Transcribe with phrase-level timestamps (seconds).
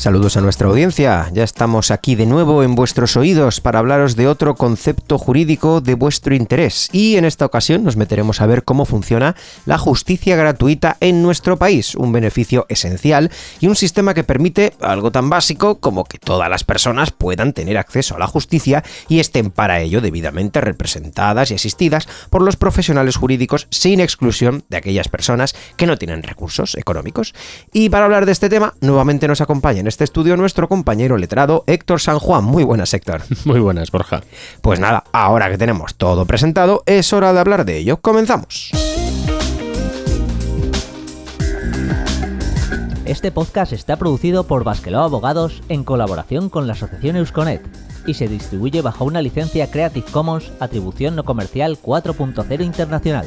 [0.00, 4.28] Saludos a nuestra audiencia, ya estamos aquí de nuevo en vuestros oídos para hablaros de
[4.28, 6.88] otro concepto jurídico de vuestro interés.
[6.90, 9.36] Y en esta ocasión nos meteremos a ver cómo funciona
[9.66, 15.12] la justicia gratuita en nuestro país, un beneficio esencial y un sistema que permite algo
[15.12, 19.50] tan básico como que todas las personas puedan tener acceso a la justicia y estén
[19.50, 25.54] para ello debidamente representadas y asistidas por los profesionales jurídicos sin exclusión de aquellas personas
[25.76, 27.34] que no tienen recursos económicos.
[27.70, 32.00] Y para hablar de este tema, nuevamente nos acompaña este estudio nuestro compañero letrado Héctor
[32.00, 32.44] San Juan.
[32.44, 33.22] Muy buenas, Héctor.
[33.44, 34.22] Muy buenas, Borja.
[34.62, 37.96] Pues nada, ahora que tenemos todo presentado, es hora de hablar de ello.
[37.98, 38.70] Comenzamos.
[43.04, 47.60] Este podcast está producido por Basqueló Abogados en colaboración con la Asociación Eusconet
[48.06, 53.26] y se distribuye bajo una licencia Creative Commons Atribución No Comercial 4.0 Internacional.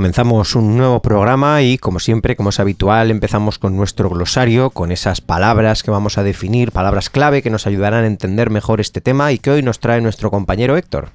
[0.00, 4.92] Comenzamos un nuevo programa y como siempre, como es habitual, empezamos con nuestro glosario, con
[4.92, 9.02] esas palabras que vamos a definir, palabras clave que nos ayudarán a entender mejor este
[9.02, 11.10] tema y que hoy nos trae nuestro compañero Héctor.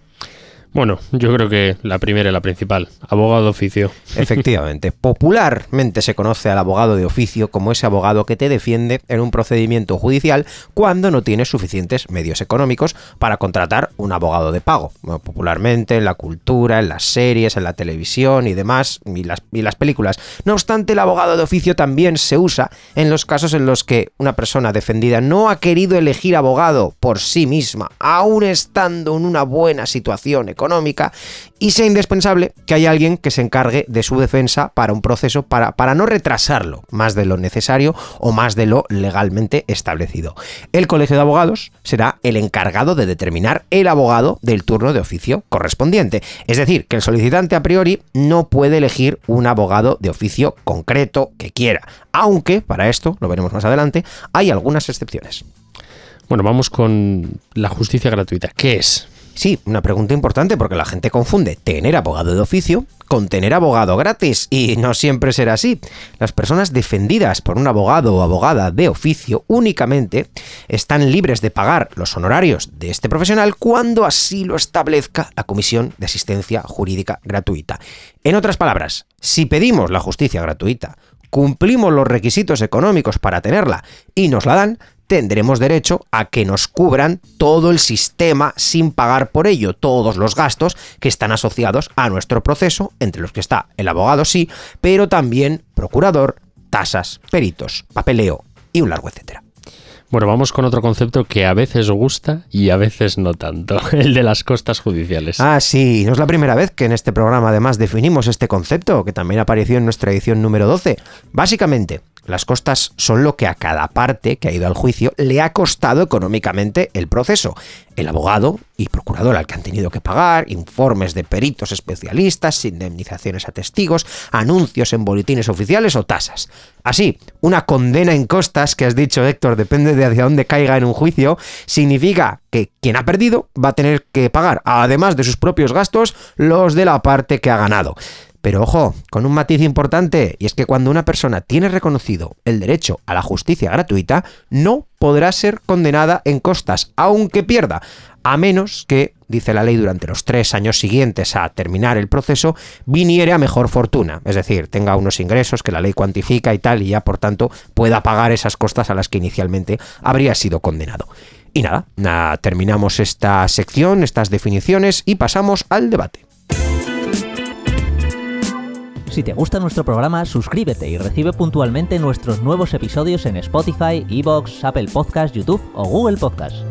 [0.75, 3.91] Bueno, yo creo que la primera y la principal, abogado de oficio.
[4.17, 9.21] Efectivamente, popularmente se conoce al abogado de oficio como ese abogado que te defiende en
[9.21, 14.91] un procedimiento judicial cuando no tienes suficientes medios económicos para contratar un abogado de pago.
[15.23, 19.61] popularmente en la cultura, en las series, en la televisión y demás, y las, y
[19.61, 20.19] las películas.
[20.43, 24.09] No obstante, el abogado de oficio también se usa en los casos en los que
[24.17, 29.43] una persona defendida no ha querido elegir abogado por sí misma, aún estando en una
[29.43, 31.13] buena situación económica económica
[31.59, 35.43] y sea indispensable que haya alguien que se encargue de su defensa para un proceso
[35.43, 40.35] para, para no retrasarlo más de lo necesario o más de lo legalmente establecido.
[40.73, 45.43] El Colegio de Abogados será el encargado de determinar el abogado del turno de oficio
[45.49, 46.23] correspondiente.
[46.47, 51.31] Es decir, que el solicitante a priori no puede elegir un abogado de oficio concreto
[51.37, 54.03] que quiera, aunque para esto, lo veremos más adelante,
[54.33, 55.45] hay algunas excepciones.
[56.27, 58.49] Bueno, vamos con la justicia gratuita.
[58.55, 59.07] ¿Qué es?
[59.35, 63.97] Sí, una pregunta importante porque la gente confunde tener abogado de oficio con tener abogado
[63.97, 65.79] gratis y no siempre será así.
[66.19, 70.27] Las personas defendidas por un abogado o abogada de oficio únicamente
[70.69, 75.93] están libres de pagar los honorarios de este profesional cuando así lo establezca la Comisión
[75.97, 77.79] de Asistencia Jurídica Gratuita.
[78.23, 80.97] En otras palabras, si pedimos la justicia gratuita,
[81.35, 83.83] cumplimos los requisitos económicos para tenerla
[84.15, 89.31] y nos la dan, tendremos derecho a que nos cubran todo el sistema sin pagar
[89.31, 93.67] por ello todos los gastos que están asociados a nuestro proceso, entre los que está
[93.75, 96.37] el abogado sí, pero también procurador,
[96.69, 99.44] tasas, peritos, papeleo y un largo etcétera.
[100.11, 104.13] Bueno, vamos con otro concepto que a veces gusta y a veces no tanto, el
[104.13, 105.39] de las costas judiciales.
[105.39, 109.03] Ah, sí, no es la primera vez que en este programa además definimos este concepto,
[109.03, 110.97] que también apareció en nuestra edición número 12.
[111.33, 115.41] Básicamente, las costas son lo que a cada parte que ha ido al juicio le
[115.41, 117.55] ha costado económicamente el proceso.
[117.95, 123.47] El abogado y procurador al que han tenido que pagar, informes de peritos especialistas, indemnizaciones
[123.47, 126.49] a testigos, anuncios en boletines oficiales o tasas.
[126.83, 130.83] Así, una condena en costas, que has dicho Héctor, depende de hacia dónde caiga en
[130.83, 135.37] un juicio, significa que quien ha perdido va a tener que pagar, además de sus
[135.37, 137.95] propios gastos, los de la parte que ha ganado.
[138.45, 142.59] Pero ojo, con un matiz importante, y es que cuando una persona tiene reconocido el
[142.59, 147.81] derecho a la justicia gratuita, no podrá ser condenada en costas, aunque pierda,
[148.21, 152.55] a menos que, dice la ley, durante los tres años siguientes a terminar el proceso,
[152.85, 156.83] viniere a mejor fortuna, es decir, tenga unos ingresos que la ley cuantifica y tal,
[156.83, 161.07] y ya por tanto pueda pagar esas costas a las que inicialmente habría sido condenado.
[161.51, 166.25] Y nada, nada terminamos esta sección, estas definiciones, y pasamos al debate.
[169.15, 174.61] Si te gusta nuestro programa, suscríbete y recibe puntualmente nuestros nuevos episodios en Spotify, Evox,
[174.65, 176.61] Apple Podcasts, YouTube o Google Podcasts.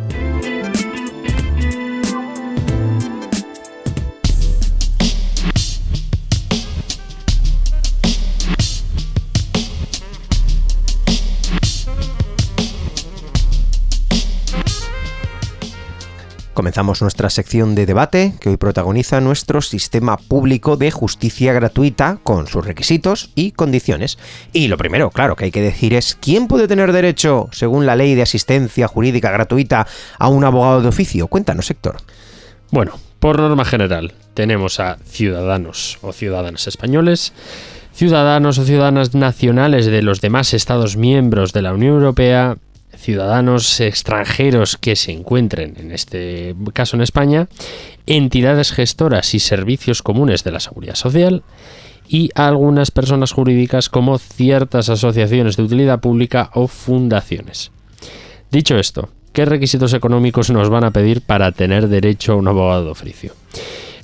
[16.64, 22.46] Comenzamos nuestra sección de debate que hoy protagoniza nuestro sistema público de justicia gratuita con
[22.46, 24.16] sus requisitos y condiciones.
[24.55, 27.96] Y lo primero, claro, que hay que decir es quién puede tener derecho, según la
[27.96, 29.87] ley de asistencia jurídica gratuita,
[30.19, 31.26] a un abogado de oficio.
[31.26, 31.99] Cuéntanos, Héctor.
[32.70, 37.34] Bueno, por norma general, tenemos a ciudadanos o ciudadanas españoles,
[37.93, 42.56] ciudadanos o ciudadanas nacionales de los demás Estados miembros de la Unión Europea
[42.96, 47.49] ciudadanos extranjeros que se encuentren, en este caso en España,
[48.06, 51.43] entidades gestoras y servicios comunes de la seguridad social
[52.08, 57.70] y algunas personas jurídicas como ciertas asociaciones de utilidad pública o fundaciones.
[58.50, 62.85] Dicho esto, ¿qué requisitos económicos nos van a pedir para tener derecho a un abogado
[62.85, 63.32] de oficio?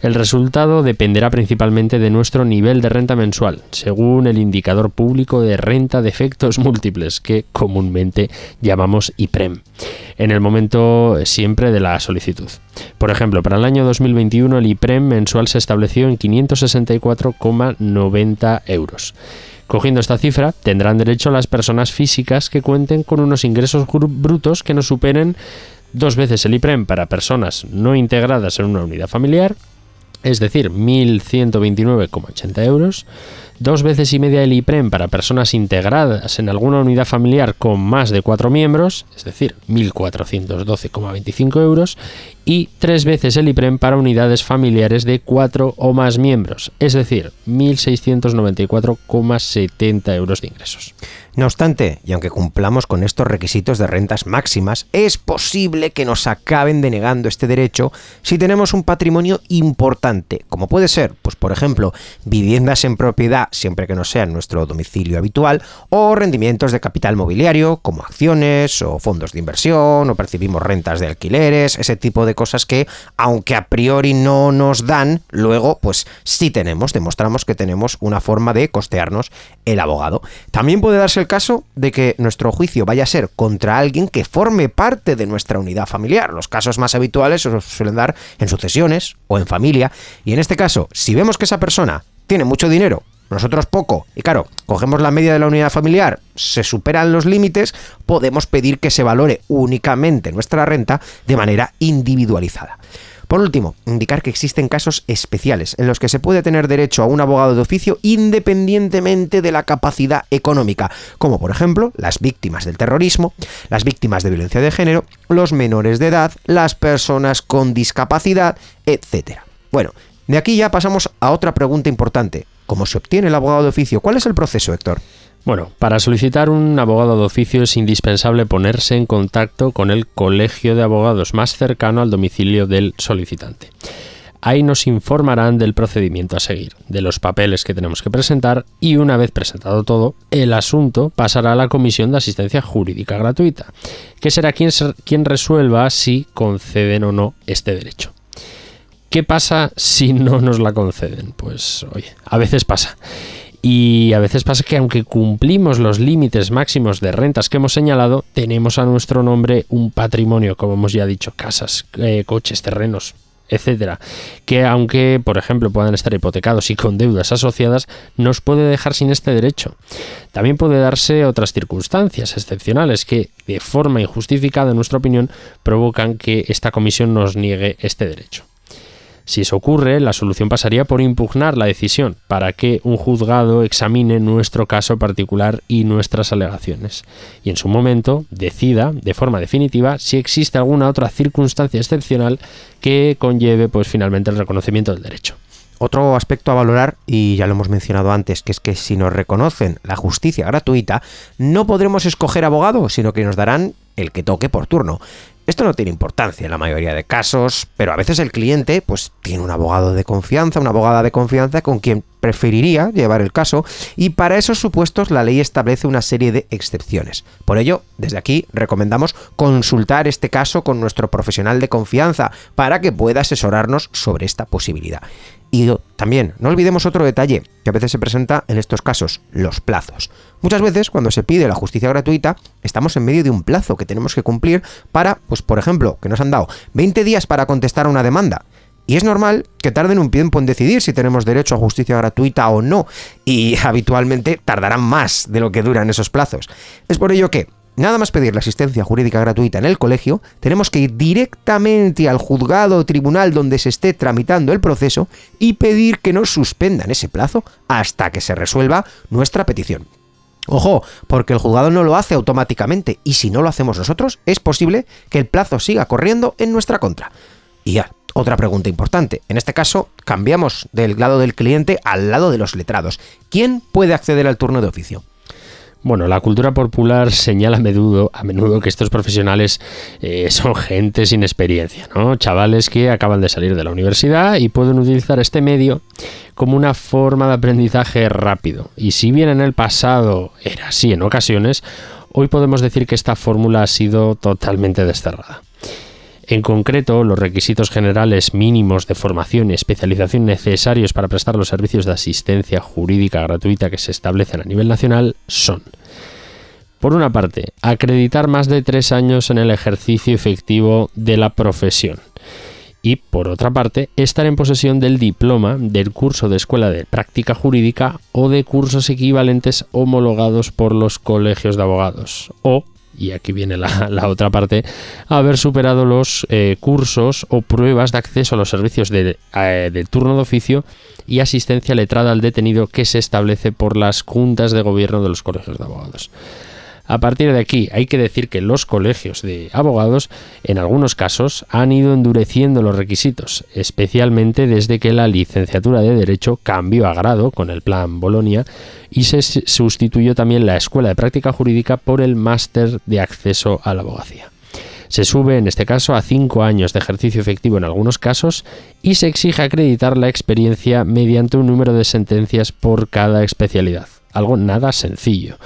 [0.02, 5.58] El resultado dependerá principalmente de nuestro nivel de renta mensual, según el indicador público de
[5.58, 8.30] renta de efectos múltiples, que comúnmente
[8.62, 9.60] llamamos IPREM,
[10.16, 12.48] en el momento siempre de la solicitud.
[12.96, 19.14] Por ejemplo, para el año 2021 el IPREM mensual se estableció en 564,90 euros.
[19.66, 24.72] Cogiendo esta cifra, tendrán derecho las personas físicas que cuenten con unos ingresos brutos que
[24.72, 25.36] no superen
[25.92, 29.56] dos veces el IPREM para personas no integradas en una unidad familiar
[30.22, 33.06] es decir, 1.129,80 euros,
[33.60, 38.10] dos veces y media el IPREM para personas integradas en alguna unidad familiar con más
[38.10, 41.96] de cuatro miembros, es decir, 1.412,25 euros,
[42.44, 47.32] y tres veces el IPREM para unidades familiares de cuatro o más miembros, es decir,
[47.46, 50.94] 1.694,70 euros de ingresos.
[51.36, 56.26] No obstante, y aunque cumplamos con estos requisitos de rentas máximas, es posible que nos
[56.26, 57.92] acaben denegando este derecho
[58.22, 61.92] si tenemos un patrimonio importante, como puede ser, pues por ejemplo,
[62.24, 67.78] viviendas en propiedad siempre que no sea nuestro domicilio habitual, o rendimientos de capital mobiliario,
[67.78, 72.66] como acciones o fondos de inversión, o percibimos rentas de alquileres, ese tipo de cosas
[72.66, 72.86] que,
[73.16, 78.52] aunque a priori no nos dan, luego pues sí tenemos, demostramos que tenemos una forma
[78.52, 79.30] de costearnos
[79.64, 80.22] el abogado.
[80.50, 84.24] También puede darse el caso de que nuestro juicio vaya a ser contra alguien que
[84.24, 86.32] forme parte de nuestra unidad familiar.
[86.32, 89.92] Los casos más habituales se suelen dar en sucesiones o en familia.
[90.24, 94.22] Y en este caso, si vemos que esa persona tiene mucho dinero, nosotros poco, y
[94.22, 97.74] claro, cogemos la media de la unidad familiar, se superan los límites,
[98.06, 102.78] podemos pedir que se valore únicamente nuestra renta de manera individualizada.
[103.30, 107.06] Por último, indicar que existen casos especiales en los que se puede tener derecho a
[107.06, 112.76] un abogado de oficio independientemente de la capacidad económica, como por ejemplo las víctimas del
[112.76, 113.32] terrorismo,
[113.68, 119.38] las víctimas de violencia de género, los menores de edad, las personas con discapacidad, etc.
[119.70, 119.92] Bueno,
[120.26, 122.46] de aquí ya pasamos a otra pregunta importante.
[122.70, 124.00] ¿Cómo se obtiene el abogado de oficio?
[124.00, 125.00] ¿Cuál es el proceso, Héctor?
[125.44, 130.76] Bueno, para solicitar un abogado de oficio es indispensable ponerse en contacto con el colegio
[130.76, 133.70] de abogados más cercano al domicilio del solicitante.
[134.40, 138.98] Ahí nos informarán del procedimiento a seguir, de los papeles que tenemos que presentar y
[138.98, 143.66] una vez presentado todo, el asunto pasará a la Comisión de Asistencia Jurídica Gratuita,
[144.20, 144.70] que será quien,
[145.02, 148.12] quien resuelva si conceden o no este derecho.
[149.10, 151.32] ¿Qué pasa si no nos la conceden?
[151.36, 152.96] Pues oye, a veces pasa.
[153.60, 158.24] Y a veces pasa que aunque cumplimos los límites máximos de rentas que hemos señalado,
[158.34, 163.16] tenemos a nuestro nombre un patrimonio, como hemos ya dicho, casas, eh, coches, terrenos,
[163.48, 163.98] etcétera,
[164.44, 169.10] que aunque, por ejemplo, puedan estar hipotecados y con deudas asociadas, nos puede dejar sin
[169.10, 169.74] este derecho.
[170.30, 175.30] También puede darse otras circunstancias excepcionales que, de forma injustificada, en nuestra opinión,
[175.64, 178.44] provocan que esta comisión nos niegue este derecho.
[179.30, 184.18] Si eso ocurre, la solución pasaría por impugnar la decisión para que un juzgado examine
[184.18, 187.04] nuestro caso particular y nuestras alegaciones,
[187.44, 192.40] y en su momento decida de forma definitiva si existe alguna otra circunstancia excepcional
[192.80, 195.36] que conlleve pues finalmente el reconocimiento del derecho.
[195.78, 199.12] Otro aspecto a valorar, y ya lo hemos mencionado antes, que es que si nos
[199.12, 201.02] reconocen la justicia gratuita,
[201.38, 205.00] no podremos escoger abogado, sino que nos darán el que toque por turno.
[205.50, 209.10] Esto no tiene importancia en la mayoría de casos, pero a veces el cliente pues
[209.20, 213.64] tiene un abogado de confianza, una abogada de confianza con quien preferiría llevar el caso
[213.96, 217.24] y para esos supuestos la ley establece una serie de excepciones.
[217.44, 222.92] Por ello, desde aquí recomendamos consultar este caso con nuestro profesional de confianza para que
[222.92, 225.02] pueda asesorarnos sobre esta posibilidad.
[225.50, 229.60] Y también, no olvidemos otro detalle que a veces se presenta en estos casos, los
[229.60, 230.10] plazos.
[230.42, 233.84] Muchas veces, cuando se pide la justicia gratuita, estamos en medio de un plazo que
[233.84, 237.88] tenemos que cumplir para, pues por ejemplo, que nos han dado 20 días para contestar
[237.88, 238.44] una demanda.
[238.86, 242.48] Y es normal que tarden un tiempo en decidir si tenemos derecho a justicia gratuita
[242.48, 242.86] o no.
[243.24, 246.48] Y habitualmente tardarán más de lo que duran esos plazos.
[246.88, 250.70] Es por ello que nada más pedir la asistencia jurídica gratuita en el colegio, tenemos
[250.70, 255.08] que ir directamente al juzgado o tribunal donde se esté tramitando el proceso
[255.38, 259.86] y pedir que nos suspendan ese plazo hasta que se resuelva nuestra petición.
[260.46, 264.40] Ojo, porque el juzgado no lo hace automáticamente y si no lo hacemos nosotros, es
[264.40, 267.12] posible que el plazo siga corriendo en nuestra contra.
[267.62, 269.22] Y ya, otra pregunta importante.
[269.28, 272.98] En este caso, cambiamos del lado del cliente al lado de los letrados.
[273.28, 275.04] ¿Quién puede acceder al turno de oficio?
[275.82, 279.60] Bueno, la cultura popular señala a menudo, a menudo que estos profesionales
[280.02, 282.16] eh, son gente sin experiencia, ¿no?
[282.16, 285.80] Chavales que acaban de salir de la universidad y pueden utilizar este medio
[286.34, 288.70] como una forma de aprendizaje rápido.
[288.76, 291.62] Y si bien en el pasado era así en ocasiones,
[292.12, 295.42] hoy podemos decir que esta fórmula ha sido totalmente desterrada.
[296.30, 301.86] En concreto, los requisitos generales mínimos de formación y especialización necesarios para prestar los servicios
[301.86, 305.64] de asistencia jurídica gratuita que se establecen a nivel nacional son,
[306.78, 311.98] por una parte, acreditar más de tres años en el ejercicio efectivo de la profesión.
[312.80, 317.34] Y por otra parte, estar en posesión del diploma del curso de escuela de práctica
[317.34, 322.32] jurídica o de cursos equivalentes homologados por los colegios de abogados.
[322.42, 322.62] O
[323.00, 324.62] y aquí viene la, otra parte,
[325.08, 329.16] haber superado los eh, cursos o pruebas de acceso a los servicios eh,
[329.72, 330.64] de, turno de oficio
[331.06, 335.22] y asistencia letrada al detenido que se establece por las juntas de gobierno de los
[335.22, 336.10] colegios de abogados.
[336.90, 340.10] A partir de aquí, hay que decir que los colegios de abogados,
[340.42, 346.40] en algunos casos, han ido endureciendo los requisitos, especialmente desde que la licenciatura de Derecho
[346.42, 348.44] cambió a grado con el Plan Bolonia
[348.90, 353.72] y se sustituyó también la Escuela de Práctica Jurídica por el Máster de Acceso a
[353.72, 354.32] la Abogacía.
[354.88, 358.44] Se sube en este caso a cinco años de ejercicio efectivo en algunos casos
[358.82, 363.86] y se exige acreditar la experiencia mediante un número de sentencias por cada especialidad.
[364.12, 365.36] Algo nada sencillo.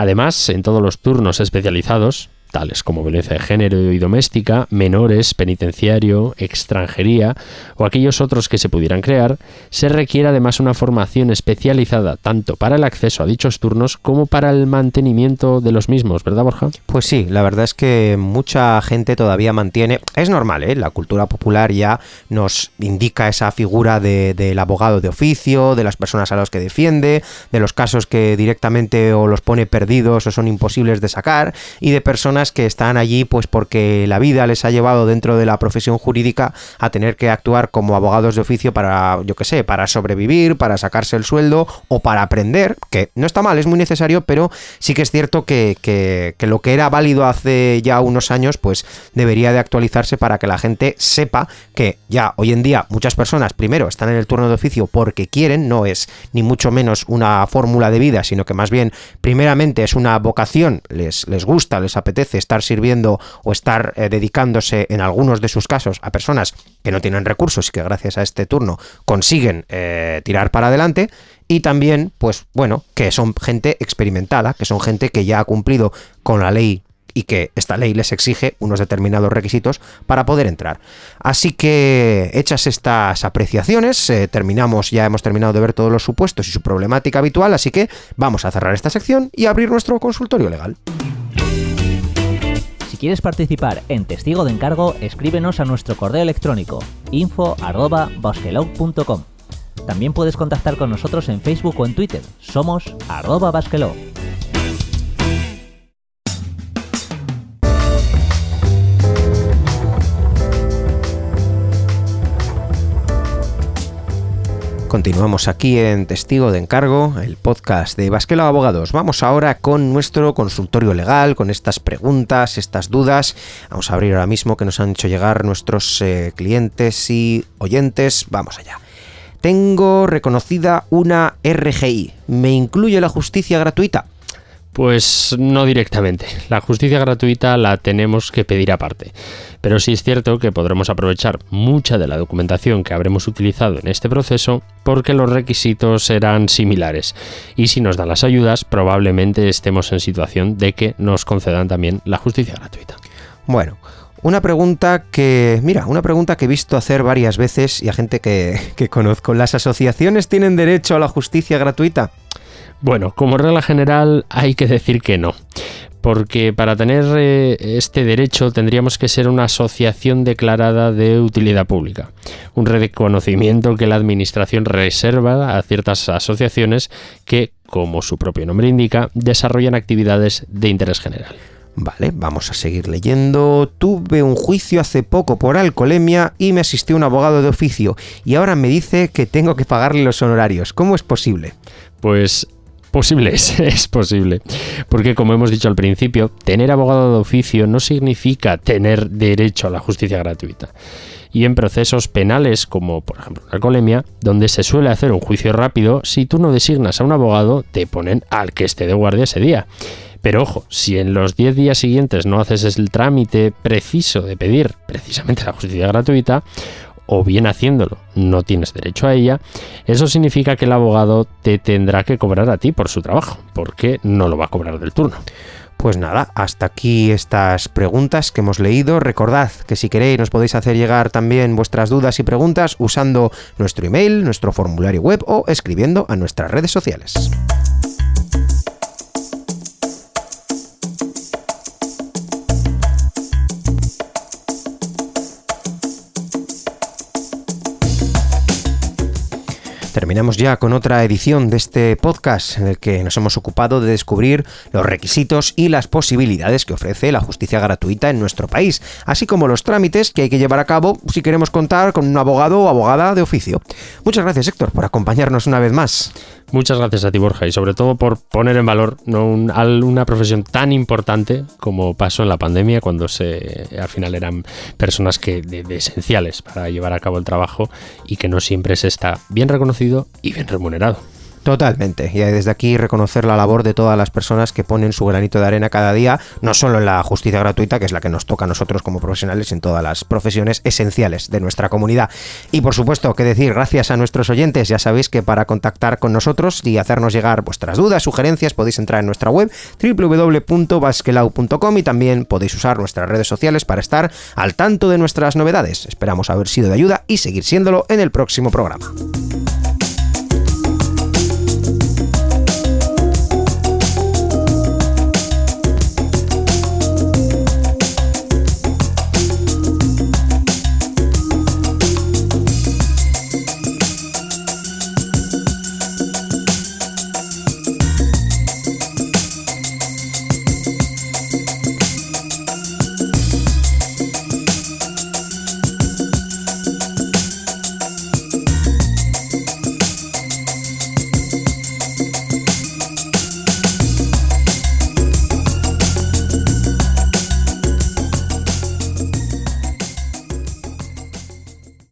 [0.00, 6.34] Además, en todos los turnos especializados, tales como violencia de género y doméstica, menores, penitenciario,
[6.38, 7.36] extranjería
[7.76, 9.38] o aquellos otros que se pudieran crear,
[9.70, 14.50] se requiere además una formación especializada tanto para el acceso a dichos turnos como para
[14.50, 16.70] el mantenimiento de los mismos, ¿verdad Borja?
[16.86, 20.76] Pues sí, la verdad es que mucha gente todavía mantiene, es normal, ¿eh?
[20.76, 26.32] la cultura popular ya nos indica esa figura del abogado de oficio, de las personas
[26.32, 30.48] a las que defiende, de los casos que directamente o los pone perdidos o son
[30.48, 34.70] imposibles de sacar y de personas que están allí pues porque la vida les ha
[34.70, 39.20] llevado dentro de la profesión jurídica a tener que actuar como abogados de oficio para,
[39.24, 43.42] yo qué sé, para sobrevivir, para sacarse el sueldo o para aprender, que no está
[43.42, 46.88] mal, es muy necesario, pero sí que es cierto que, que, que lo que era
[46.88, 51.98] válido hace ya unos años pues debería de actualizarse para que la gente sepa que
[52.08, 55.68] ya hoy en día muchas personas primero están en el turno de oficio porque quieren,
[55.68, 59.94] no es ni mucho menos una fórmula de vida, sino que más bien primeramente es
[59.94, 65.40] una vocación, les, les gusta, les apetece estar sirviendo o estar eh, dedicándose en algunos
[65.40, 68.78] de sus casos a personas que no tienen recursos y que gracias a este turno
[69.04, 71.10] consiguen eh, tirar para adelante
[71.48, 75.92] y también, pues bueno, que son gente experimentada, que son gente que ya ha cumplido
[76.22, 76.84] con la ley
[77.14, 80.80] y que esta ley les exige unos determinados requisitos para poder entrar.
[81.18, 86.48] Así que, hechas estas apreciaciones, eh, terminamos, ya hemos terminado de ver todos los supuestos
[86.48, 90.50] y su problemática habitual, así que vamos a cerrar esta sección y abrir nuestro consultorio
[90.50, 90.76] legal
[93.00, 96.78] quieres participar en Testigo de Encargo, escríbenos a nuestro correo electrónico
[97.10, 99.22] info.basquelog.com.
[99.86, 102.20] También puedes contactar con nosotros en Facebook o en Twitter.
[102.38, 103.50] Somos arroba
[114.90, 118.90] Continuamos aquí en Testigo de Encargo, el podcast de Basquelo Abogados.
[118.90, 123.36] Vamos ahora con nuestro consultorio legal, con estas preguntas, estas dudas.
[123.70, 128.26] Vamos a abrir ahora mismo que nos han hecho llegar nuestros eh, clientes y oyentes.
[128.30, 128.80] Vamos allá.
[129.40, 132.12] Tengo reconocida una RGI.
[132.26, 134.06] ¿Me incluye la justicia gratuita?
[134.72, 136.26] Pues no directamente.
[136.48, 139.12] La justicia gratuita la tenemos que pedir aparte.
[139.60, 143.88] Pero sí es cierto que podremos aprovechar mucha de la documentación que habremos utilizado en
[143.88, 147.14] este proceso porque los requisitos serán similares.
[147.56, 152.00] Y si nos dan las ayudas, probablemente estemos en situación de que nos concedan también
[152.04, 152.96] la justicia gratuita.
[153.46, 153.76] Bueno,
[154.22, 158.20] una pregunta que, mira, una pregunta que he visto hacer varias veces y a gente
[158.20, 159.34] que, que conozco.
[159.34, 162.12] ¿Las asociaciones tienen derecho a la justicia gratuita?
[162.82, 165.34] Bueno, como regla general hay que decir que no,
[166.00, 172.10] porque para tener eh, este derecho tendríamos que ser una asociación declarada de utilidad pública.
[172.54, 176.90] un reconocimiento que la Administración reserva a ciertas asociaciones
[177.24, 181.36] que, como su propio nombre indica, desarrollan actividades de interés general.
[181.76, 183.70] Vale, vamos a seguir leyendo.
[183.78, 188.34] Tuve un juicio hace poco por alcoholemia y me asistió un abogado de oficio y
[188.34, 190.72] ahora me dice que tengo que pagarle los honorarios.
[190.72, 191.54] ¿Cómo es posible?
[192.00, 192.48] Pues
[192.90, 194.40] Posible es, es posible.
[194.88, 199.70] Porque como hemos dicho al principio, tener abogado de oficio no significa tener derecho a
[199.70, 200.70] la justicia gratuita.
[201.32, 205.52] Y en procesos penales, como por ejemplo la alcoholemia, donde se suele hacer un juicio
[205.52, 209.24] rápido, si tú no designas a un abogado, te ponen al que esté de guardia
[209.24, 209.66] ese día.
[210.22, 214.74] Pero ojo, si en los 10 días siguientes no haces el trámite preciso de pedir
[214.86, 216.42] precisamente la justicia gratuita,
[217.12, 219.40] o bien haciéndolo no tienes derecho a ella,
[219.84, 223.98] eso significa que el abogado te tendrá que cobrar a ti por su trabajo, porque
[224.04, 225.16] no lo va a cobrar del turno.
[225.76, 229.00] Pues nada, hasta aquí estas preguntas que hemos leído.
[229.00, 233.86] Recordad que si queréis nos podéis hacer llegar también vuestras dudas y preguntas usando nuestro
[233.86, 237.30] email, nuestro formulario web o escribiendo a nuestras redes sociales.
[249.92, 253.90] Terminamos ya con otra edición de este podcast en el que nos hemos ocupado de
[253.90, 259.26] descubrir los requisitos y las posibilidades que ofrece la justicia gratuita en nuestro país, así
[259.26, 262.60] como los trámites que hay que llevar a cabo si queremos contar con un abogado
[262.60, 263.62] o abogada de oficio.
[264.04, 266.12] Muchas gracias Héctor por acompañarnos una vez más.
[266.52, 269.26] Muchas gracias a ti, Borja, y sobre todo por poner en valor ¿no?
[269.26, 274.44] una profesión tan importante como pasó en la pandemia, cuando se, al final eran
[274.76, 277.70] personas que de, esenciales para llevar a cabo el trabajo
[278.04, 280.98] y que no siempre se está bien reconocido y bien remunerado.
[281.42, 282.10] Totalmente.
[282.12, 285.46] Y desde aquí reconocer la labor de todas las personas que ponen su granito de
[285.46, 288.44] arena cada día, no solo en la justicia gratuita, que es la que nos toca
[288.44, 292.10] a nosotros como profesionales en todas las profesiones esenciales de nuestra comunidad.
[292.52, 294.68] Y por supuesto, que decir gracias a nuestros oyentes.
[294.68, 299.00] Ya sabéis que para contactar con nosotros y hacernos llegar vuestras dudas, sugerencias, podéis entrar
[299.00, 299.50] en nuestra web
[299.82, 305.86] www.basquelau.com y también podéis usar nuestras redes sociales para estar al tanto de nuestras novedades.
[305.86, 308.92] Esperamos haber sido de ayuda y seguir siéndolo en el próximo programa.